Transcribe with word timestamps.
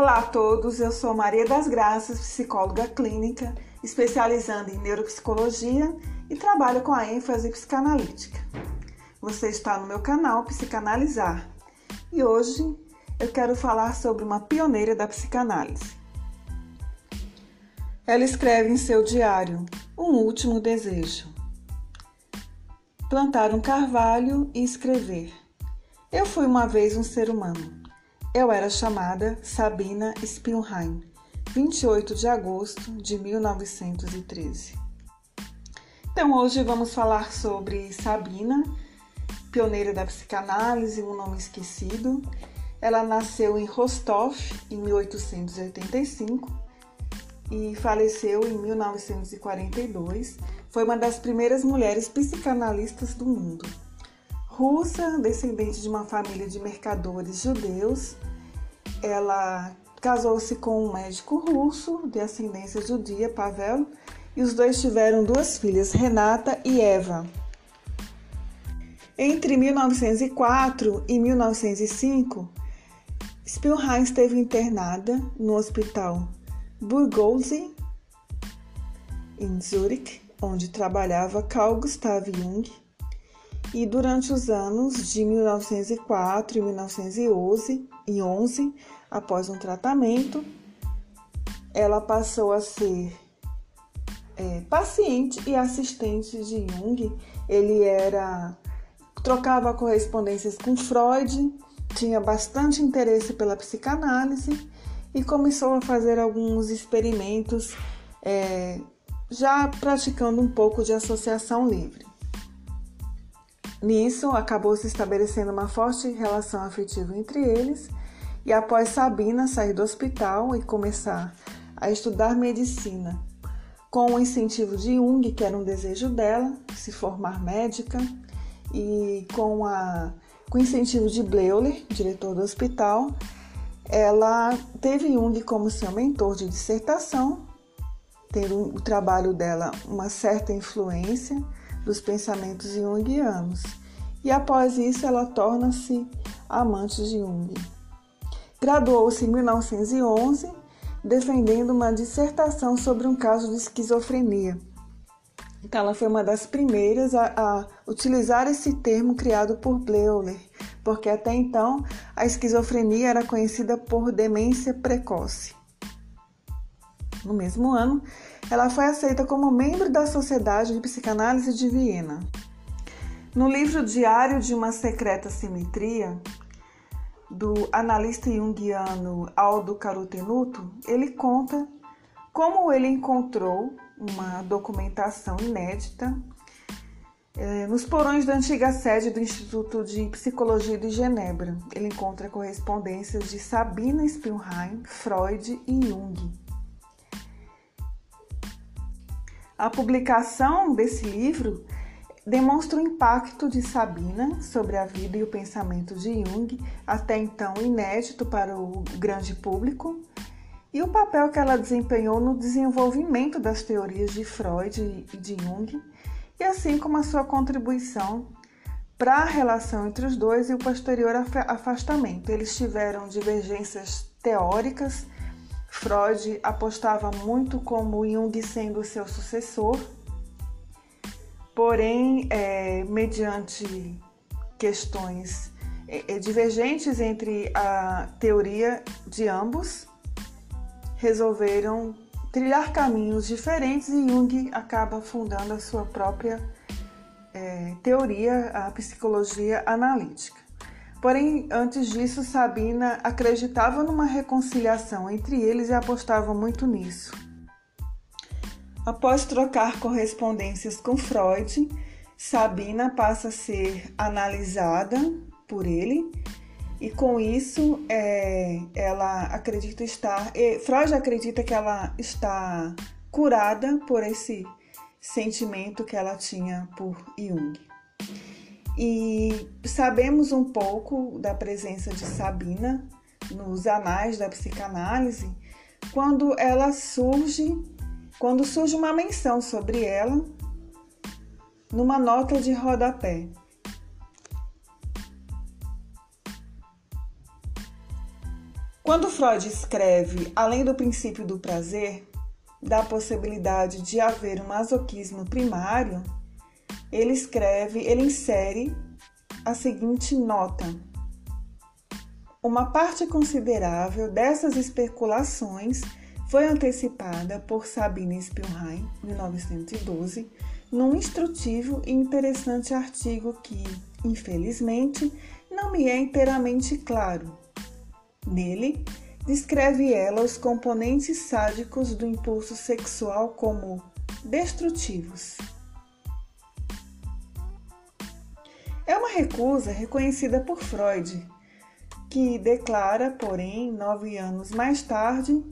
Olá 0.00 0.18
a 0.18 0.22
todos, 0.22 0.78
eu 0.78 0.92
sou 0.92 1.12
Maria 1.12 1.44
das 1.44 1.66
Graças, 1.66 2.20
psicóloga 2.20 2.86
clínica, 2.86 3.52
especializando 3.82 4.70
em 4.70 4.78
neuropsicologia 4.78 5.92
e 6.30 6.36
trabalho 6.36 6.82
com 6.82 6.92
a 6.92 7.12
ênfase 7.12 7.50
psicanalítica. 7.50 8.38
Você 9.20 9.48
está 9.48 9.76
no 9.76 9.88
meu 9.88 9.98
canal 9.98 10.44
Psicanalizar 10.44 11.50
e 12.12 12.22
hoje 12.22 12.62
eu 13.18 13.32
quero 13.32 13.56
falar 13.56 13.92
sobre 13.92 14.22
uma 14.22 14.38
pioneira 14.38 14.94
da 14.94 15.08
psicanálise. 15.08 15.96
Ela 18.06 18.22
escreve 18.22 18.70
em 18.70 18.76
seu 18.76 19.02
diário 19.02 19.66
um 19.98 20.12
último 20.12 20.60
desejo: 20.60 21.26
plantar 23.10 23.52
um 23.52 23.60
carvalho 23.60 24.48
e 24.54 24.62
escrever. 24.62 25.32
Eu 26.12 26.24
fui 26.24 26.46
uma 26.46 26.68
vez 26.68 26.96
um 26.96 27.02
ser 27.02 27.28
humano. 27.28 27.87
Eu 28.34 28.52
era 28.52 28.68
chamada 28.68 29.38
Sabina 29.42 30.12
Spielheim, 30.24 31.02
28 31.52 32.14
de 32.14 32.28
agosto 32.28 32.92
de 32.92 33.18
1913. 33.18 34.74
Então, 36.12 36.34
hoje 36.34 36.62
vamos 36.62 36.92
falar 36.92 37.32
sobre 37.32 37.90
Sabina, 37.90 38.62
pioneira 39.50 39.94
da 39.94 40.04
psicanálise, 40.04 41.02
um 41.02 41.16
nome 41.16 41.38
esquecido. 41.38 42.20
Ela 42.82 43.02
nasceu 43.02 43.58
em 43.58 43.64
Rostov 43.64 44.36
em 44.70 44.76
1885 44.76 46.52
e 47.50 47.74
faleceu 47.76 48.46
em 48.46 48.58
1942. 48.58 50.36
Foi 50.70 50.84
uma 50.84 50.98
das 50.98 51.18
primeiras 51.18 51.64
mulheres 51.64 52.08
psicanalistas 52.08 53.14
do 53.14 53.24
mundo 53.24 53.66
russa, 54.58 55.20
descendente 55.20 55.80
de 55.80 55.88
uma 55.88 56.04
família 56.04 56.48
de 56.48 56.58
mercadores 56.58 57.42
judeus. 57.42 58.16
Ela 59.00 59.70
casou-se 60.00 60.56
com 60.56 60.84
um 60.84 60.92
médico 60.92 61.38
russo 61.38 62.08
de 62.08 62.18
ascendência 62.18 62.84
judia, 62.84 63.28
Pavel, 63.28 63.86
e 64.36 64.42
os 64.42 64.54
dois 64.54 64.80
tiveram 64.80 65.22
duas 65.22 65.58
filhas, 65.58 65.92
Renata 65.92 66.58
e 66.64 66.80
Eva. 66.80 67.24
Entre 69.16 69.56
1904 69.56 71.04
e 71.06 71.20
1905, 71.20 72.48
Spielheim 73.46 74.02
esteve 74.02 74.36
internada 74.36 75.22
no 75.38 75.54
hospital 75.54 76.28
Burgolzi, 76.80 77.76
em 79.38 79.60
Zurich, 79.60 80.20
onde 80.42 80.68
trabalhava 80.68 81.44
Carl 81.44 81.76
Gustav 81.76 82.26
Jung 82.26 82.68
e 83.74 83.84
durante 83.84 84.32
os 84.32 84.48
anos 84.48 85.12
de 85.12 85.24
1904 85.24 86.58
e 86.58 86.62
1911, 86.62 88.74
após 89.10 89.48
um 89.48 89.58
tratamento, 89.58 90.44
ela 91.74 92.00
passou 92.00 92.52
a 92.52 92.60
ser 92.60 93.14
é, 94.36 94.62
paciente 94.70 95.40
e 95.46 95.54
assistente 95.54 96.42
de 96.42 96.66
Jung. 96.66 97.14
Ele 97.48 97.82
era 97.82 98.56
trocava 99.22 99.74
correspondências 99.74 100.56
com 100.56 100.76
Freud, 100.76 101.52
tinha 101.94 102.20
bastante 102.20 102.80
interesse 102.80 103.34
pela 103.34 103.56
psicanálise 103.56 104.68
e 105.14 105.22
começou 105.22 105.74
a 105.74 105.80
fazer 105.80 106.18
alguns 106.18 106.70
experimentos, 106.70 107.76
é, 108.22 108.80
já 109.30 109.68
praticando 109.80 110.40
um 110.40 110.48
pouco 110.48 110.82
de 110.82 110.92
associação 110.92 111.68
livre. 111.68 112.07
Nisso, 113.80 114.30
acabou 114.32 114.76
se 114.76 114.88
estabelecendo 114.88 115.52
uma 115.52 115.68
forte 115.68 116.08
relação 116.08 116.62
afetiva 116.62 117.16
entre 117.16 117.40
eles, 117.40 117.88
e 118.44 118.52
após 118.52 118.88
Sabina 118.88 119.46
sair 119.46 119.72
do 119.72 119.82
hospital 119.82 120.56
e 120.56 120.62
começar 120.62 121.32
a 121.76 121.90
estudar 121.90 122.34
medicina, 122.34 123.20
com 123.90 124.14
o 124.14 124.18
incentivo 124.18 124.76
de 124.76 124.96
Jung, 124.96 125.30
que 125.32 125.44
era 125.44 125.56
um 125.56 125.62
desejo 125.62 126.08
dela, 126.08 126.52
se 126.74 126.90
formar 126.90 127.42
médica, 127.42 127.98
e 128.74 129.26
com, 129.32 129.64
a, 129.64 130.12
com 130.50 130.58
o 130.58 130.60
incentivo 130.60 131.08
de 131.08 131.22
Bleuler, 131.22 131.84
diretor 131.88 132.34
do 132.34 132.42
hospital, 132.42 133.12
ela 133.88 134.58
teve 134.80 135.12
Jung 135.12 135.40
como 135.42 135.70
seu 135.70 135.92
mentor 135.92 136.34
de 136.34 136.48
dissertação, 136.48 137.46
tendo 138.32 138.74
o 138.74 138.80
trabalho 138.80 139.32
dela 139.32 139.70
uma 139.86 140.08
certa 140.08 140.52
influência 140.52 141.42
dos 141.84 142.00
pensamentos 142.00 142.72
junguianos. 142.72 143.62
E 144.24 144.30
após 144.30 144.76
isso, 144.76 145.06
ela 145.06 145.26
torna-se 145.26 146.06
amante 146.48 147.02
de 147.02 147.18
Jung. 147.18 147.54
Graduou-se 148.60 149.24
em 149.24 149.28
1911, 149.28 150.50
defendendo 151.04 151.70
uma 151.70 151.92
dissertação 151.92 152.76
sobre 152.76 153.06
um 153.06 153.14
caso 153.14 153.50
de 153.50 153.56
esquizofrenia. 153.56 154.58
Então, 155.64 155.80
ela 155.80 155.94
foi 155.94 156.08
uma 156.08 156.24
das 156.24 156.46
primeiras 156.46 157.14
a, 157.14 157.32
a 157.36 157.66
utilizar 157.86 158.46
esse 158.46 158.74
termo 158.76 159.14
criado 159.14 159.56
por 159.56 159.78
Bleuler, 159.78 160.38
porque 160.84 161.08
até 161.08 161.34
então 161.34 161.84
a 162.14 162.24
esquizofrenia 162.24 163.08
era 163.08 163.24
conhecida 163.24 163.76
por 163.76 164.12
demência 164.12 164.74
precoce. 164.74 165.54
No 167.24 167.34
mesmo 167.34 167.72
ano, 167.72 168.02
ela 168.50 168.70
foi 168.70 168.86
aceita 168.86 169.24
como 169.24 169.50
membro 169.50 169.90
da 169.90 170.06
Sociedade 170.06 170.72
de 170.72 170.80
Psicanálise 170.80 171.54
de 171.54 171.68
Viena. 171.68 172.20
No 173.34 173.48
livro 173.48 173.84
Diário 173.84 174.40
de 174.40 174.54
uma 174.54 174.72
Secreta 174.72 175.30
Simetria, 175.30 176.20
do 177.30 177.68
analista 177.70 178.30
junguiano 178.30 179.30
Aldo 179.36 179.74
Carotenuto, 179.74 180.70
ele 180.86 181.10
conta 181.10 181.68
como 182.32 182.72
ele 182.72 182.86
encontrou 182.86 183.74
uma 183.98 184.42
documentação 184.42 185.36
inédita 185.40 186.16
eh, 187.36 187.66
nos 187.66 187.84
porões 187.84 188.24
da 188.24 188.34
antiga 188.34 188.72
sede 188.72 189.10
do 189.10 189.20
Instituto 189.20 189.84
de 189.84 190.06
Psicologia 190.06 190.78
de 190.78 190.90
Genebra. 190.90 191.56
Ele 191.74 191.88
encontra 191.88 192.28
correspondências 192.28 193.30
de 193.30 193.38
Sabina 193.38 194.08
Spielheim, 194.08 194.82
Freud 194.84 195.60
e 195.66 195.86
Jung. 195.86 196.47
A 199.58 199.68
publicação 199.68 200.72
desse 200.72 201.04
livro 201.04 201.64
demonstra 202.24 202.78
o 202.78 202.80
impacto 202.80 203.48
de 203.48 203.60
Sabina 203.60 204.40
sobre 204.40 204.76
a 204.76 204.86
vida 204.86 205.18
e 205.18 205.22
o 205.24 205.26
pensamento 205.26 205.96
de 205.96 206.14
Jung, 206.14 206.64
até 206.86 207.18
então 207.18 207.54
inédito 207.60 208.24
para 208.24 208.56
o 208.56 208.84
grande 208.98 209.34
público, 209.34 210.00
e 210.72 210.80
o 210.80 210.86
papel 210.86 211.30
que 211.30 211.40
ela 211.40 211.58
desempenhou 211.58 212.20
no 212.20 212.38
desenvolvimento 212.38 213.40
das 213.40 213.64
teorias 213.64 214.12
de 214.12 214.24
Freud 214.24 215.04
e 215.12 215.16
de 215.16 215.36
Jung, 215.42 215.82
e 216.38 216.44
assim 216.44 216.78
como 216.78 216.96
a 216.96 217.02
sua 217.02 217.24
contribuição 217.24 218.28
para 218.96 219.16
a 219.16 219.24
relação 219.24 219.88
entre 219.88 220.06
os 220.06 220.16
dois 220.16 220.50
e 220.50 220.54
o 220.54 220.58
posterior 220.58 221.16
afastamento. 221.16 222.30
Eles 222.30 222.56
tiveram 222.56 223.08
divergências 223.08 224.08
teóricas 224.22 225.04
Freud 225.80 226.40
apostava 226.42 227.08
muito 227.12 227.60
como 227.60 228.04
Jung 228.04 228.42
sendo 228.42 228.82
seu 228.82 229.06
sucessor, 229.06 229.78
porém, 231.54 232.26
é, 232.30 232.82
mediante 232.82 233.96
questões 234.58 235.52
é, 235.86 236.16
é, 236.16 236.18
divergentes 236.18 236.98
entre 236.98 237.52
a 237.54 238.08
teoria 238.18 238.82
de 239.06 239.28
ambos, 239.28 239.86
resolveram 240.96 241.94
trilhar 242.32 242.72
caminhos 242.72 243.28
diferentes 243.28 243.88
e 243.88 244.08
Jung 244.08 244.50
acaba 244.52 245.00
fundando 245.00 245.54
a 245.54 245.60
sua 245.60 245.84
própria 245.84 246.42
é, 247.32 247.76
teoria, 247.84 248.50
a 248.50 248.70
psicologia 248.72 249.62
analítica. 249.64 250.47
Porém, 251.00 251.48
antes 251.50 251.90
disso, 251.90 252.24
Sabina 252.24 252.98
acreditava 253.04 253.84
numa 253.84 254.04
reconciliação 254.04 255.08
entre 255.08 255.40
eles 255.40 255.68
e 255.68 255.72
apostava 255.72 256.34
muito 256.34 256.66
nisso. 256.66 257.12
Após 258.84 259.24
trocar 259.24 259.78
correspondências 259.78 260.80
com 260.80 260.96
Freud, 260.96 261.68
Sabina 262.16 262.90
passa 262.90 263.28
a 263.28 263.30
ser 263.30 263.94
analisada 263.96 264.98
por 265.46 265.66
ele 265.66 266.10
e 266.80 266.90
com 266.90 267.20
isso 267.20 267.84
é, 267.88 268.60
ela 268.74 269.24
acredita 269.24 269.84
estar. 269.84 270.32
Freud 270.64 270.94
acredita 270.94 271.44
que 271.44 271.54
ela 271.54 271.94
está 271.98 272.74
curada 273.10 273.78
por 273.86 274.02
esse 274.02 274.44
sentimento 275.00 275.84
que 275.84 275.96
ela 275.96 276.16
tinha 276.16 276.68
por 276.76 276.96
Jung. 277.16 277.52
E 278.80 279.50
sabemos 279.64 280.30
um 280.30 280.44
pouco 280.44 281.18
da 281.18 281.34
presença 281.34 281.90
de 281.90 282.04
Sabina 282.04 282.88
nos 283.32 283.66
anais 283.66 284.18
da 284.18 284.28
psicanálise 284.28 285.28
quando 285.92 286.38
ela 286.38 286.70
surge, 286.70 287.60
quando 288.20 288.44
surge 288.44 288.76
uma 288.76 288.92
menção 288.92 289.40
sobre 289.40 289.84
ela 289.84 290.24
numa 291.72 291.98
nota 291.98 292.40
de 292.40 292.52
rodapé. 292.52 293.28
Quando 298.84 299.10
Freud 299.10 299.48
escreve 299.48 300.32
além 300.36 300.64
do 300.64 300.72
princípio 300.72 301.26
do 301.26 301.40
prazer, 301.40 302.08
da 302.62 302.84
possibilidade 302.84 303.82
de 303.82 303.98
haver 303.98 304.40
um 304.40 304.46
masoquismo 304.46 305.24
primário, 305.24 306.00
ele 306.90 307.12
escreve, 307.12 307.80
ele 307.80 308.02
insere 308.02 308.74
a 309.44 309.54
seguinte 309.54 310.14
nota: 310.14 310.64
uma 312.42 312.70
parte 312.70 313.06
considerável 313.06 314.10
dessas 314.10 314.56
especulações 314.56 315.80
foi 316.28 316.46
antecipada 316.46 317.40
por 317.40 317.66
Sabine 317.66 318.20
Spielheim, 318.22 318.88
1912, 319.02 320.30
num 320.70 320.94
instrutivo 320.94 321.80
e 321.86 321.92
interessante 321.92 322.74
artigo 322.74 323.32
que, 323.42 323.64
infelizmente, 324.04 325.10
não 325.50 325.72
me 325.72 325.88
é 325.88 325.96
inteiramente 325.96 326.76
claro. 326.78 327.36
Nele, 328.26 328.84
descreve 329.26 329.92
ela 329.92 330.22
os 330.22 330.36
componentes 330.36 331.18
sádicos 331.22 331.94
do 331.94 332.06
impulso 332.06 332.54
sexual 332.54 333.30
como 333.30 333.82
destrutivos. 334.24 335.38
É 338.88 338.96
uma 338.96 339.10
recusa 339.10 339.70
reconhecida 339.70 340.40
por 340.40 340.62
Freud, 340.62 341.22
que 342.08 342.38
declara, 342.38 343.10
porém, 343.10 343.70
nove 343.70 344.16
anos 344.16 344.50
mais 344.50 344.80
tarde, 344.80 345.44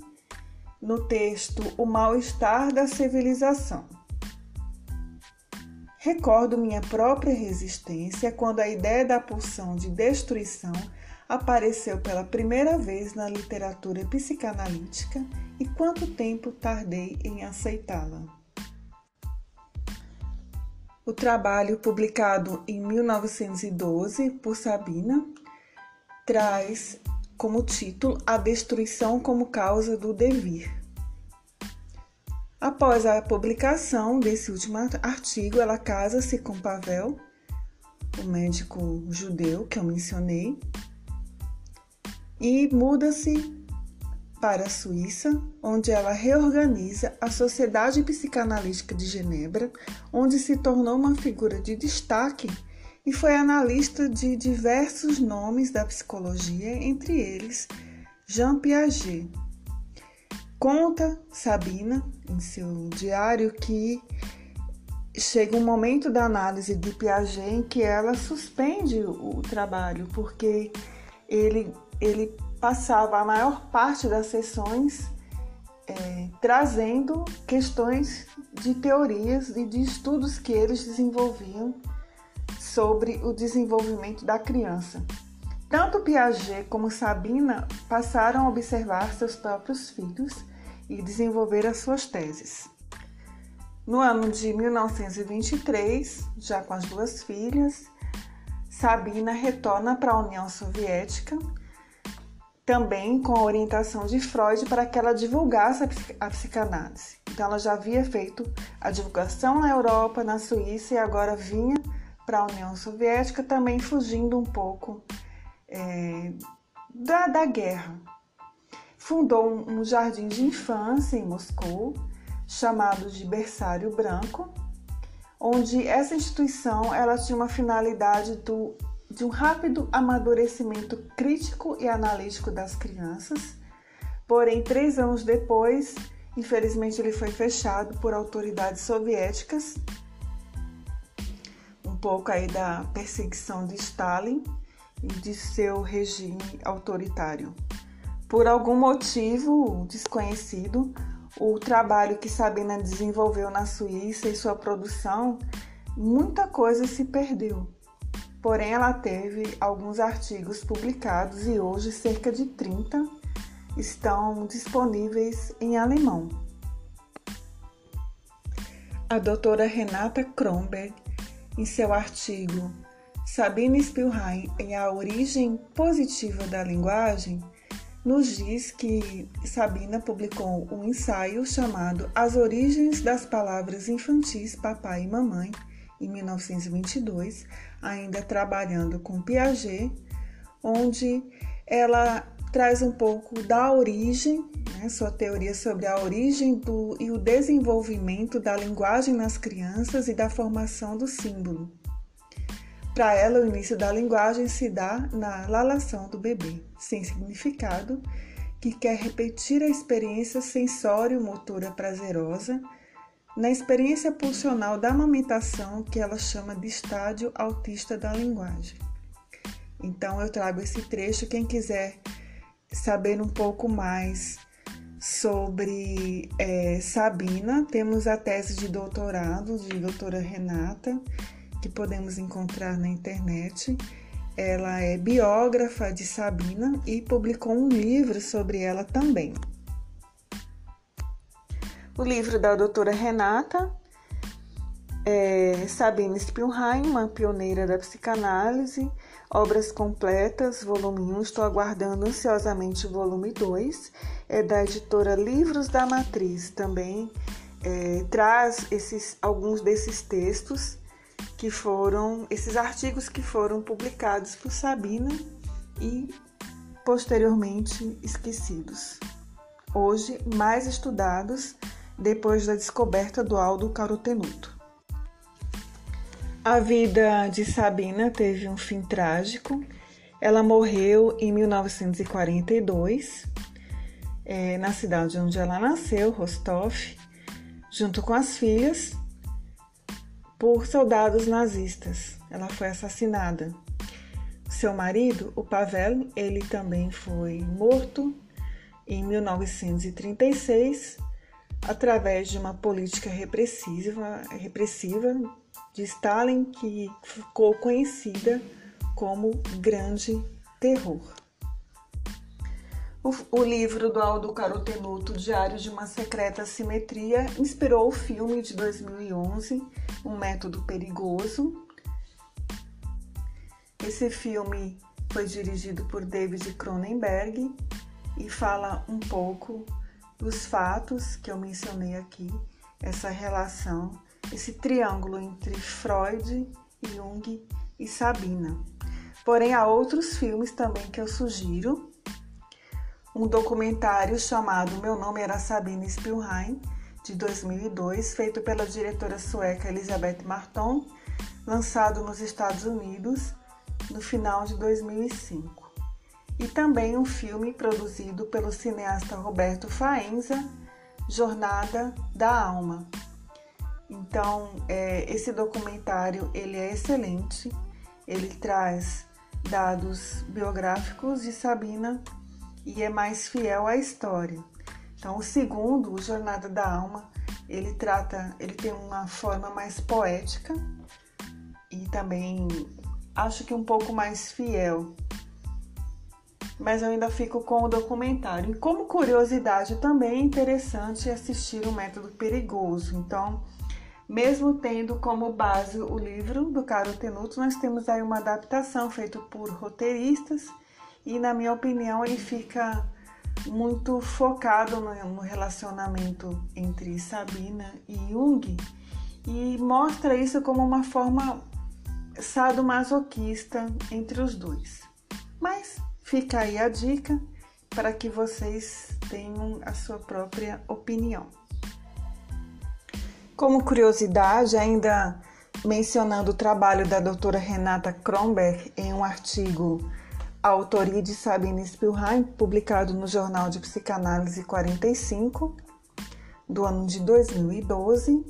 no 0.80 1.06
texto 1.06 1.62
O 1.76 1.84
Mal-Estar 1.84 2.72
da 2.72 2.86
Civilização. 2.86 3.84
Recordo 5.98 6.56
minha 6.56 6.80
própria 6.80 7.34
resistência 7.34 8.32
quando 8.32 8.60
a 8.60 8.68
ideia 8.68 9.04
da 9.04 9.20
pulsão 9.20 9.76
de 9.76 9.90
destruição 9.90 10.72
apareceu 11.28 12.00
pela 12.00 12.24
primeira 12.24 12.78
vez 12.78 13.12
na 13.12 13.28
literatura 13.28 14.02
psicanalítica 14.06 15.22
e 15.60 15.68
quanto 15.68 16.06
tempo 16.06 16.52
tardei 16.52 17.18
em 17.22 17.44
aceitá-la. 17.44 18.45
O 21.08 21.12
trabalho, 21.12 21.78
publicado 21.78 22.64
em 22.66 22.80
1912 22.80 24.28
por 24.42 24.56
Sabina, 24.56 25.24
traz 26.26 27.00
como 27.36 27.62
título 27.62 28.18
A 28.26 28.36
Destruição 28.36 29.20
como 29.20 29.46
Causa 29.46 29.96
do 29.96 30.12
Devir. 30.12 30.68
Após 32.60 33.06
a 33.06 33.22
publicação 33.22 34.18
desse 34.18 34.50
último 34.50 34.78
artigo, 35.00 35.60
ela 35.60 35.78
casa-se 35.78 36.38
com 36.38 36.58
Pavel, 36.58 37.16
o 38.18 38.24
médico 38.24 39.04
judeu 39.08 39.64
que 39.64 39.78
eu 39.78 39.84
mencionei, 39.84 40.58
e 42.40 42.68
muda-se 42.74 43.64
para 44.40 44.64
a 44.64 44.70
Suíça, 44.70 45.40
onde 45.62 45.90
ela 45.90 46.12
reorganiza 46.12 47.16
a 47.20 47.30
Sociedade 47.30 48.02
Psicanalítica 48.02 48.94
de 48.94 49.06
Genebra, 49.06 49.70
onde 50.12 50.38
se 50.38 50.56
tornou 50.56 50.96
uma 50.96 51.14
figura 51.14 51.60
de 51.60 51.74
destaque 51.74 52.48
e 53.04 53.12
foi 53.12 53.36
analista 53.36 54.08
de 54.08 54.36
diversos 54.36 55.18
nomes 55.18 55.70
da 55.70 55.84
psicologia, 55.84 56.72
entre 56.82 57.18
eles 57.18 57.68
Jean 58.26 58.58
Piaget. 58.58 59.30
Conta 60.58 61.20
Sabina 61.30 62.04
em 62.28 62.40
seu 62.40 62.88
diário 62.88 63.52
que 63.52 64.02
chega 65.16 65.56
um 65.56 65.64
momento 65.64 66.10
da 66.10 66.24
análise 66.24 66.74
de 66.74 66.90
Piaget 66.92 67.48
em 67.48 67.62
que 67.62 67.82
ela 67.82 68.14
suspende 68.14 68.98
o 69.00 69.40
trabalho, 69.42 70.06
porque 70.12 70.72
ele, 71.28 71.72
ele 72.00 72.36
passava 72.60 73.18
a 73.18 73.24
maior 73.24 73.66
parte 73.70 74.08
das 74.08 74.26
sessões 74.26 75.10
é, 75.86 76.28
trazendo 76.40 77.24
questões 77.46 78.26
de 78.52 78.74
teorias 78.74 79.56
e 79.56 79.64
de 79.64 79.80
estudos 79.80 80.38
que 80.38 80.52
eles 80.52 80.84
desenvolviam 80.84 81.74
sobre 82.58 83.20
o 83.22 83.32
desenvolvimento 83.32 84.24
da 84.24 84.38
criança. 84.38 85.04
Tanto 85.68 86.00
Piaget 86.00 86.64
como 86.68 86.90
Sabina 86.90 87.66
passaram 87.88 88.46
a 88.46 88.48
observar 88.48 89.12
seus 89.14 89.36
próprios 89.36 89.90
filhos 89.90 90.44
e 90.88 91.02
desenvolver 91.02 91.66
as 91.66 91.78
suas 91.78 92.06
teses. 92.06 92.68
No 93.86 94.00
ano 94.00 94.30
de 94.30 94.52
1923, 94.52 96.24
já 96.38 96.62
com 96.62 96.74
as 96.74 96.84
duas 96.86 97.22
filhas, 97.22 97.86
Sabina 98.68 99.32
retorna 99.32 99.96
para 99.96 100.12
a 100.12 100.18
União 100.18 100.48
Soviética, 100.48 101.38
também 102.66 103.22
com 103.22 103.32
a 103.36 103.44
orientação 103.44 104.06
de 104.06 104.18
Freud 104.18 104.66
para 104.66 104.84
que 104.84 104.98
ela 104.98 105.14
divulgasse 105.14 105.84
a 106.18 106.28
psicanálise. 106.28 107.18
Então, 107.30 107.46
ela 107.46 107.60
já 107.60 107.74
havia 107.74 108.04
feito 108.04 108.44
a 108.80 108.90
divulgação 108.90 109.60
na 109.60 109.70
Europa, 109.70 110.24
na 110.24 110.40
Suíça 110.40 110.94
e 110.94 110.98
agora 110.98 111.36
vinha 111.36 111.76
para 112.26 112.40
a 112.40 112.46
União 112.46 112.74
Soviética, 112.74 113.40
também 113.44 113.78
fugindo 113.78 114.36
um 114.36 114.42
pouco 114.42 115.04
é, 115.68 116.32
da, 116.92 117.28
da 117.28 117.46
guerra. 117.46 118.00
Fundou 118.98 119.48
um, 119.48 119.84
jardim 119.84 120.26
de 120.26 120.44
infância 120.44 121.16
em 121.16 121.24
Moscou, 121.24 121.94
chamado 122.48 123.08
de 123.08 123.24
Berçário 123.24 123.94
Branco, 123.94 124.52
onde 125.38 125.86
essa 125.86 126.16
instituição 126.16 126.92
ela 126.92 127.16
tinha 127.16 127.36
uma 127.36 127.48
finalidade 127.48 128.34
do, 128.38 128.76
de 129.16 129.24
um 129.24 129.30
rápido 129.30 129.88
amadurecimento 129.90 130.98
crítico 131.16 131.74
e 131.80 131.88
analítico 131.88 132.50
das 132.50 132.76
crianças. 132.76 133.56
Porém, 134.28 134.62
três 134.62 134.98
anos 134.98 135.24
depois, 135.24 135.94
infelizmente, 136.36 137.00
ele 137.00 137.12
foi 137.12 137.30
fechado 137.30 137.98
por 137.98 138.12
autoridades 138.12 138.82
soviéticas 138.82 139.76
um 141.86 141.96
pouco 141.96 142.30
aí 142.30 142.46
da 142.46 142.84
perseguição 142.92 143.66
de 143.66 143.76
Stalin 143.76 144.44
e 145.02 145.06
de 145.06 145.32
seu 145.32 145.80
regime 145.80 146.60
autoritário. 146.62 147.54
Por 148.28 148.46
algum 148.46 148.76
motivo 148.76 149.86
desconhecido, 149.88 150.92
o 151.40 151.58
trabalho 151.58 152.18
que 152.18 152.28
Sabina 152.28 152.76
desenvolveu 152.76 153.48
na 153.48 153.64
Suíça 153.64 154.28
e 154.28 154.36
sua 154.36 154.54
produção, 154.54 155.38
muita 155.96 156.46
coisa 156.46 156.86
se 156.86 157.06
perdeu. 157.06 157.75
Porém, 158.46 158.74
ela 158.74 158.92
teve 158.92 159.56
alguns 159.60 159.98
artigos 159.98 160.62
publicados 160.62 161.48
e 161.48 161.58
hoje 161.58 161.90
cerca 161.90 162.30
de 162.30 162.46
30 162.46 163.04
estão 163.76 164.46
disponíveis 164.46 165.52
em 165.60 165.76
alemão. 165.76 166.28
A 169.10 169.18
doutora 169.18 169.66
Renata 169.66 170.22
Kronberg 170.22 170.94
em 171.58 171.64
seu 171.64 171.92
artigo 171.92 172.70
Sabine 173.26 173.82
Spielheim 173.82 174.48
em 174.60 174.76
A 174.76 174.92
Origem 174.92 175.56
Positiva 175.74 176.46
da 176.46 176.62
Linguagem, 176.62 177.42
nos 178.04 178.36
diz 178.36 178.70
que 178.70 179.28
Sabina 179.44 179.98
publicou 179.98 180.68
um 180.70 180.84
ensaio 180.84 181.44
chamado 181.44 182.08
As 182.14 182.36
Origens 182.36 183.00
das 183.00 183.26
Palavras 183.26 183.88
Infantis 183.88 184.54
Papai 184.54 185.02
e 185.02 185.08
Mamãe, 185.08 185.50
em 186.00 186.08
1922, 186.08 187.46
ainda 187.80 188.22
trabalhando 188.22 188.98
com 188.98 189.22
Piaget, 189.22 189.92
onde 190.62 191.22
ela 191.66 192.26
traz 192.52 192.80
um 192.80 192.92
pouco 192.92 193.42
da 193.42 193.72
origem, 193.72 194.44
né, 194.78 194.88
sua 194.88 195.10
teoria 195.10 195.54
sobre 195.54 195.86
a 195.86 195.98
origem 195.98 196.54
do, 196.54 196.96
e 196.98 197.10
o 197.10 197.18
desenvolvimento 197.18 198.40
da 198.40 198.56
linguagem 198.56 199.14
nas 199.14 199.36
crianças 199.36 200.08
e 200.08 200.14
da 200.14 200.30
formação 200.30 200.96
do 200.96 201.06
símbolo. 201.06 201.70
Para 202.94 203.12
ela, 203.14 203.40
o 203.40 203.46
início 203.46 203.76
da 203.76 203.92
linguagem 203.92 204.48
se 204.48 204.70
dá 204.70 205.06
na 205.12 205.46
lalação 205.46 206.08
do 206.08 206.18
bebê, 206.18 206.62
sem 206.78 207.04
significado, 207.04 208.02
que 208.58 208.72
quer 208.72 208.96
repetir 208.96 209.62
a 209.62 209.68
experiência 209.68 210.40
sensório-motora 210.40 211.70
prazerosa 211.70 212.58
na 213.36 213.50
experiência 213.50 214.10
pulsional 214.10 214.78
da 214.78 214.88
amamentação, 214.88 215.82
que 215.82 216.00
ela 216.00 216.16
chama 216.16 216.56
de 216.56 216.68
estágio 216.68 217.30
autista 217.34 217.98
da 217.98 218.12
linguagem. 218.12 218.78
Então, 219.82 220.20
eu 220.20 220.30
trago 220.30 220.60
esse 220.60 220.82
trecho. 220.82 221.26
Quem 221.26 221.44
quiser 221.44 221.98
saber 222.72 223.20
um 223.20 223.28
pouco 223.28 223.68
mais 223.68 224.38
sobre 224.98 226.30
é, 226.38 226.80
Sabina, 226.80 227.66
temos 227.70 228.06
a 228.06 228.16
tese 228.16 228.56
de 228.56 228.68
doutorado 228.68 229.58
de 229.58 229.78
doutora 229.78 230.18
Renata, 230.18 230.98
que 231.60 231.68
podemos 231.68 232.18
encontrar 232.18 232.78
na 232.78 232.88
internet. 232.88 233.76
Ela 234.36 234.80
é 234.80 234.96
biógrafa 234.96 235.92
de 235.92 236.04
Sabina 236.04 236.80
e 236.86 237.02
publicou 237.02 237.54
um 237.54 237.68
livro 237.68 238.20
sobre 238.20 238.58
ela 238.58 238.84
também. 238.84 239.34
O 241.98 242.04
livro 242.04 242.38
da 242.38 242.54
doutora 242.54 242.90
Renata 242.90 243.74
é, 245.04 245.66
Sabine 245.68 246.18
Spielheim, 246.18 246.82
uma 246.86 247.08
pioneira 247.08 247.66
da 247.66 247.78
psicanálise, 247.78 248.90
Obras 249.30 249.72
completas, 249.72 250.62
volume 250.62 251.00
1, 251.00 251.22
estou 251.22 251.42
aguardando 251.42 252.06
ansiosamente 252.06 252.86
o 252.86 252.90
volume 252.90 253.32
2, 253.32 253.92
é 254.28 254.42
da 254.42 254.62
editora 254.62 255.16
Livros 255.16 255.68
da 255.68 255.84
Matriz, 255.84 256.50
também 256.50 257.10
é, 257.62 258.04
traz 258.08 258.70
esses, 258.70 259.16
alguns 259.20 259.60
desses 259.62 260.00
textos 260.00 260.78
que 261.36 261.50
foram, 261.50 262.24
esses 262.30 262.56
artigos 262.56 263.08
que 263.08 263.20
foram 263.20 263.60
publicados 263.60 264.36
por 264.36 264.52
Sabina 264.52 265.10
e 265.80 266.14
posteriormente 266.84 267.98
esquecidos. 268.02 269.00
Hoje, 269.74 270.20
mais 270.36 270.66
estudados 270.68 271.56
depois 271.98 272.46
da 272.46 272.54
descoberta 272.54 273.24
do 273.24 273.36
Aldo 273.36 273.70
Carotenuto. 273.70 274.56
A 276.44 276.60
vida 276.60 277.26
de 277.28 277.44
Sabina 277.44 278.10
teve 278.10 278.48
um 278.48 278.56
fim 278.56 278.80
trágico. 278.80 279.64
Ela 280.20 280.42
morreu 280.42 281.16
em 281.18 281.32
1942, 281.32 283.26
é, 284.24 284.56
na 284.58 284.72
cidade 284.72 285.18
onde 285.18 285.38
ela 285.38 285.58
nasceu, 285.58 286.10
Rostov, 286.10 286.74
junto 287.70 288.00
com 288.00 288.14
as 288.14 288.38
filhas, 288.38 288.92
por 290.38 290.66
soldados 290.66 291.26
nazistas. 291.26 292.16
Ela 292.30 292.48
foi 292.48 292.68
assassinada. 292.68 293.52
Seu 294.48 294.72
marido, 294.72 295.32
o 295.34 295.42
Pavel, 295.42 296.08
ele 296.14 296.40
também 296.40 296.90
foi 296.90 297.40
morto 297.40 298.14
em 298.86 299.04
1936 299.04 300.98
através 301.68 302.28
de 302.28 302.38
uma 302.38 302.54
política 302.54 303.10
repressiva, 303.10 304.22
repressiva 304.30 305.14
de 305.72 305.82
Stalin 305.82 306.44
que 306.44 306.90
ficou 307.02 307.54
conhecida 307.54 308.40
como 308.94 309.32
Grande 309.58 310.22
Terror. 310.60 311.00
O, 313.02 313.14
o 313.30 313.44
livro 313.44 313.92
do 313.92 314.00
Aldo 314.00 314.32
Carotenuto, 314.32 315.12
Diário 315.12 315.58
de 315.58 315.68
uma 315.70 315.86
Secreta 315.86 316.44
Simetria, 316.44 317.26
inspirou 317.38 317.88
o 317.88 317.92
filme 317.92 318.42
de 318.42 318.54
2011, 318.54 319.62
Um 320.04 320.16
Método 320.16 320.62
Perigoso. 320.62 321.66
Esse 323.84 324.10
filme 324.10 324.78
foi 325.12 325.26
dirigido 325.26 325.84
por 325.84 326.04
David 326.04 326.54
Cronenberg 326.54 327.54
e 328.18 328.28
fala 328.28 328.84
um 328.88 328.98
pouco 328.98 329.64
dos 330.18 330.46
fatos 330.46 331.16
que 331.16 331.30
eu 331.30 331.36
mencionei 331.36 331.96
aqui, 331.96 332.28
essa 332.82 333.08
relação 333.08 333.98
esse 334.32 334.54
triângulo 334.54 335.18
entre 335.18 335.54
Freud, 335.54 336.50
Jung 336.82 337.46
e 337.78 337.86
Sabina. 337.86 338.58
Porém, 339.24 339.54
há 339.54 339.66
outros 339.66 340.16
filmes 340.16 340.52
também 340.52 340.86
que 340.90 341.00
eu 341.00 341.08
sugiro. 341.08 341.90
Um 343.14 343.26
documentário 343.26 344.18
chamado 344.18 344.80
Meu 344.80 344.96
Nome 344.96 345.20
Era 345.20 345.38
Sabina 345.38 345.88
Spielheim, 345.88 346.60
de 347.02 347.14
2002, 347.14 348.14
feito 348.14 348.40
pela 348.40 348.66
diretora 348.66 349.18
sueca 349.18 349.68
Elisabeth 349.68 350.22
Marton, 350.24 350.86
lançado 351.46 352.02
nos 352.02 352.20
Estados 352.20 352.64
Unidos 352.64 353.32
no 353.90 354.00
final 354.00 354.44
de 354.44 354.56
2005. 354.56 355.65
E 356.38 356.46
também 356.48 356.96
um 356.96 357.04
filme 357.04 357.52
produzido 357.52 358.26
pelo 358.26 358.52
cineasta 358.52 359.16
Roberto 359.16 359.68
Faenza, 359.68 360.44
Jornada 361.08 361.94
da 362.14 362.44
Alma, 362.44 362.86
então, 363.88 364.50
é, 364.68 365.10
esse 365.12 365.32
documentário 365.32 366.30
ele 366.34 366.56
é 366.56 366.72
excelente. 366.72 367.50
Ele 368.06 368.28
traz 368.28 369.06
dados 369.48 370.22
biográficos 370.28 371.22
de 371.22 371.32
Sabina 371.32 372.02
e 372.64 372.82
é 372.82 372.88
mais 372.88 373.28
fiel 373.28 373.66
à 373.66 373.76
história. 373.76 374.42
Então, 374.98 375.18
o 375.18 375.22
segundo, 375.22 375.92
o 375.92 376.02
Jornada 376.02 376.48
da 376.48 376.68
Alma, 376.68 377.10
ele 377.48 377.74
trata, 377.74 378.34
ele 378.40 378.54
tem 378.54 378.72
uma 378.72 379.06
forma 379.06 379.50
mais 379.50 379.78
poética 379.78 380.54
e 381.70 381.88
também 381.90 382.48
acho 383.14 383.44
que 383.44 383.54
um 383.54 383.62
pouco 383.62 383.92
mais 383.92 384.32
fiel. 384.32 384.96
Mas 386.58 386.82
eu 386.82 386.88
ainda 386.88 387.10
fico 387.10 387.42
com 387.42 387.64
o 387.64 387.68
documentário. 387.68 388.52
E 388.52 388.58
como 388.58 388.86
curiosidade, 388.86 389.76
também 389.76 390.10
é 390.10 390.22
interessante 390.22 391.10
assistir 391.10 391.66
o 391.66 391.72
Método 391.72 392.08
Perigoso. 392.08 392.96
Então, 392.96 393.42
mesmo 394.08 394.54
tendo 394.54 394.96
como 394.96 395.32
base 395.32 395.80
o 395.80 395.98
livro 395.98 396.46
do 396.46 396.62
Caro 396.62 396.92
Tenuto, 396.94 397.40
nós 397.40 397.56
temos 397.56 397.88
aí 397.88 398.00
uma 398.00 398.18
adaptação 398.18 398.90
feita 398.90 399.18
por 399.18 399.50
roteiristas 399.50 400.46
e, 401.04 401.18
na 401.18 401.34
minha 401.34 401.52
opinião, 401.52 402.04
ele 402.04 402.16
fica 402.16 402.86
muito 403.46 404.00
focado 404.00 404.80
no 404.80 405.20
relacionamento 405.20 406.42
entre 406.54 406.98
Sabina 406.98 407.74
e 407.86 407.94
Jung 408.10 408.56
e 409.26 409.58
mostra 409.58 410.14
isso 410.16 410.40
como 410.40 410.64
uma 410.64 410.82
forma 410.82 411.42
sadomasoquista 412.18 413.66
entre 413.90 414.20
os 414.20 414.34
dois. 414.36 414.82
Mas 415.40 415.80
fica 416.06 416.38
aí 416.38 416.56
a 416.56 416.68
dica 416.68 417.20
para 417.68 417.92
que 417.92 418.08
vocês 418.08 418.96
tenham 419.10 419.60
a 419.66 419.74
sua 419.74 419.98
própria 419.98 420.62
opinião. 420.68 421.26
Como 423.36 423.64
curiosidade, 423.64 424.56
ainda 424.56 425.20
mencionando 425.64 426.30
o 426.30 426.34
trabalho 426.34 426.86
da 426.86 427.00
doutora 427.00 427.38
Renata 427.38 427.92
Kronberg 427.92 428.72
em 428.76 428.94
um 428.94 429.02
artigo 429.02 429.90
a 430.40 430.50
autoria 430.50 431.02
de 431.02 431.12
Sabine 431.12 431.66
Spielheim, 431.66 432.22
publicado 432.22 432.94
no 432.94 433.08
Jornal 433.08 433.50
de 433.50 433.58
Psicanálise 433.58 434.44
45, 434.44 435.56
do 436.48 436.64
ano 436.64 436.86
de 436.86 437.00
2012. 437.00 438.24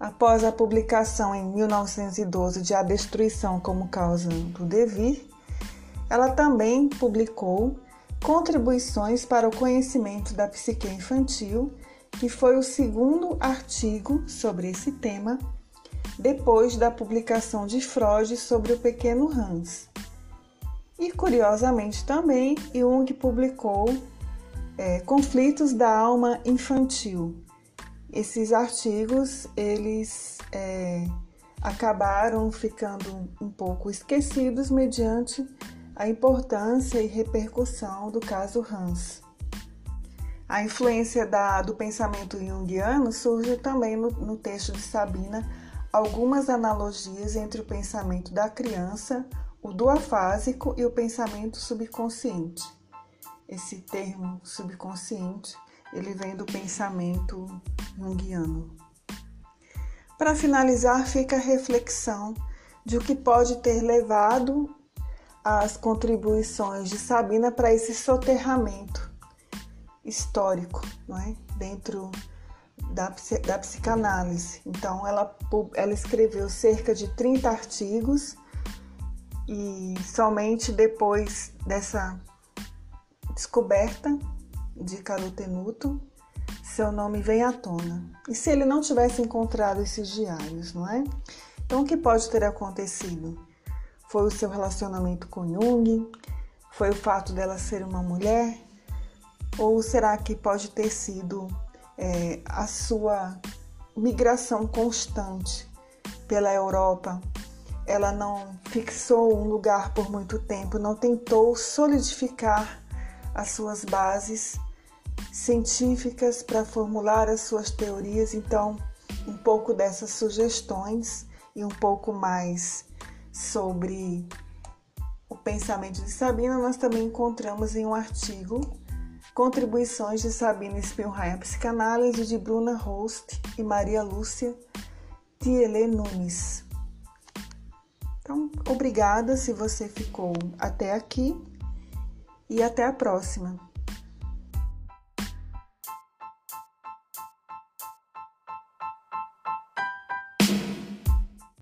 Após 0.00 0.42
a 0.42 0.50
publicação 0.50 1.34
em 1.34 1.44
1912 1.44 2.62
de 2.62 2.72
A 2.72 2.82
Destruição 2.82 3.60
como 3.60 3.88
Causa 3.88 4.30
do 4.30 4.64
Devir, 4.64 5.35
ela 6.08 6.30
também 6.30 6.88
publicou 6.88 7.78
Contribuições 8.24 9.24
para 9.24 9.46
o 9.46 9.54
Conhecimento 9.54 10.34
da 10.34 10.48
Psique 10.48 10.88
Infantil 10.88 11.72
que 12.18 12.28
foi 12.28 12.56
o 12.56 12.62
segundo 12.62 13.36
artigo 13.40 14.22
sobre 14.26 14.70
esse 14.70 14.92
tema 14.92 15.38
depois 16.18 16.76
da 16.76 16.90
publicação 16.90 17.66
de 17.66 17.80
Freud 17.80 18.36
sobre 18.36 18.72
o 18.72 18.78
pequeno 18.78 19.28
Hans. 19.28 19.88
E 20.98 21.12
curiosamente 21.12 22.04
também, 22.06 22.56
Jung 22.74 23.12
publicou 23.14 23.86
é, 24.78 25.00
Conflitos 25.00 25.74
da 25.74 25.94
Alma 25.94 26.40
Infantil. 26.44 27.36
Esses 28.10 28.50
artigos 28.50 29.46
eles 29.54 30.38
é, 30.50 31.06
acabaram 31.60 32.50
ficando 32.50 33.28
um 33.40 33.50
pouco 33.50 33.90
esquecidos 33.90 34.70
mediante 34.70 35.46
a 35.96 36.06
importância 36.06 37.00
e 37.00 37.06
repercussão 37.06 38.10
do 38.10 38.20
caso 38.20 38.60
Hans. 38.70 39.22
A 40.46 40.62
influência 40.62 41.26
da, 41.26 41.62
do 41.62 41.74
pensamento 41.74 42.38
junguiano 42.38 43.10
surge 43.10 43.56
também 43.56 43.96
no, 43.96 44.10
no 44.10 44.36
texto 44.36 44.72
de 44.72 44.82
Sabina 44.82 45.50
algumas 45.90 46.50
analogias 46.50 47.34
entre 47.34 47.62
o 47.62 47.64
pensamento 47.64 48.32
da 48.34 48.50
criança, 48.50 49.26
o 49.62 49.72
duafásico 49.72 50.74
e 50.76 50.84
o 50.84 50.90
pensamento 50.90 51.56
subconsciente. 51.56 52.62
Esse 53.48 53.76
termo 53.78 54.38
subconsciente, 54.44 55.56
ele 55.94 56.12
vem 56.12 56.36
do 56.36 56.44
pensamento 56.44 57.46
junguiano. 57.96 58.76
Para 60.18 60.34
finalizar, 60.34 61.06
fica 61.06 61.36
a 61.36 61.40
reflexão 61.40 62.34
de 62.84 62.98
o 62.98 63.00
que 63.00 63.14
pode 63.14 63.56
ter 63.56 63.80
levado 63.80 64.75
as 65.46 65.76
contribuições 65.76 66.90
de 66.90 66.98
Sabina 66.98 67.52
para 67.52 67.72
esse 67.72 67.94
soterramento 67.94 69.08
histórico, 70.04 70.82
não 71.06 71.16
é? 71.16 71.36
Dentro 71.56 72.10
da, 72.90 73.14
da 73.46 73.56
psicanálise. 73.56 74.60
Então, 74.66 75.06
ela, 75.06 75.36
ela 75.74 75.92
escreveu 75.92 76.48
cerca 76.48 76.92
de 76.92 77.06
30 77.14 77.48
artigos 77.48 78.36
e 79.46 79.94
somente 80.02 80.72
depois 80.72 81.52
dessa 81.64 82.20
descoberta 83.32 84.18
de 84.74 84.96
Carotenuto, 84.96 86.00
seu 86.64 86.90
nome 86.90 87.22
vem 87.22 87.44
à 87.44 87.52
tona. 87.52 88.10
E 88.28 88.34
se 88.34 88.50
ele 88.50 88.64
não 88.64 88.80
tivesse 88.80 89.22
encontrado 89.22 89.80
esses 89.80 90.08
diários, 90.08 90.74
não 90.74 90.88
é? 90.88 91.04
Então, 91.64 91.82
o 91.82 91.84
que 91.84 91.96
pode 91.96 92.28
ter 92.30 92.42
acontecido? 92.42 93.45
Foi 94.16 94.28
o 94.28 94.30
seu 94.30 94.48
relacionamento 94.48 95.28
com 95.28 95.46
Jung? 95.46 96.10
Foi 96.72 96.88
o 96.88 96.94
fato 96.94 97.34
dela 97.34 97.58
ser 97.58 97.82
uma 97.82 98.02
mulher? 98.02 98.58
Ou 99.58 99.82
será 99.82 100.16
que 100.16 100.34
pode 100.34 100.70
ter 100.70 100.88
sido 100.88 101.46
é, 101.98 102.40
a 102.46 102.66
sua 102.66 103.38
migração 103.94 104.66
constante 104.66 105.70
pela 106.26 106.50
Europa. 106.50 107.20
Ela 107.86 108.10
não 108.10 108.58
fixou 108.70 109.36
um 109.36 109.44
lugar 109.44 109.92
por 109.92 110.10
muito 110.10 110.38
tempo, 110.38 110.78
não 110.78 110.96
tentou 110.96 111.54
solidificar 111.54 112.82
as 113.34 113.50
suas 113.50 113.84
bases 113.84 114.58
científicas 115.30 116.42
para 116.42 116.64
formular 116.64 117.28
as 117.28 117.42
suas 117.42 117.70
teorias. 117.70 118.32
Então, 118.32 118.78
um 119.28 119.36
pouco 119.36 119.74
dessas 119.74 120.08
sugestões 120.08 121.26
e 121.54 121.62
um 121.62 121.68
pouco 121.68 122.14
mais 122.14 122.86
sobre 123.36 124.26
o 125.28 125.36
pensamento 125.36 126.02
de 126.02 126.10
Sabina, 126.10 126.56
nós 126.56 126.76
também 126.76 127.04
encontramos 127.04 127.76
em 127.76 127.84
um 127.84 127.94
artigo 127.94 128.60
Contribuições 129.34 130.22
de 130.22 130.32
Sabina 130.32 130.80
Spielheim 130.80 131.34
à 131.34 131.36
Psicanálise 131.36 132.24
de 132.24 132.38
Bruna 132.38 132.74
Host 132.74 133.38
e 133.58 133.62
Maria 133.62 134.02
Lúcia 134.02 134.56
Thiele 135.38 135.86
Nunes. 135.86 136.64
Então, 138.20 138.50
obrigada 138.70 139.36
se 139.36 139.52
você 139.52 139.88
ficou 139.88 140.32
até 140.58 140.94
aqui 140.94 141.38
e 142.48 142.62
até 142.62 142.86
a 142.86 142.92
próxima. 142.92 143.60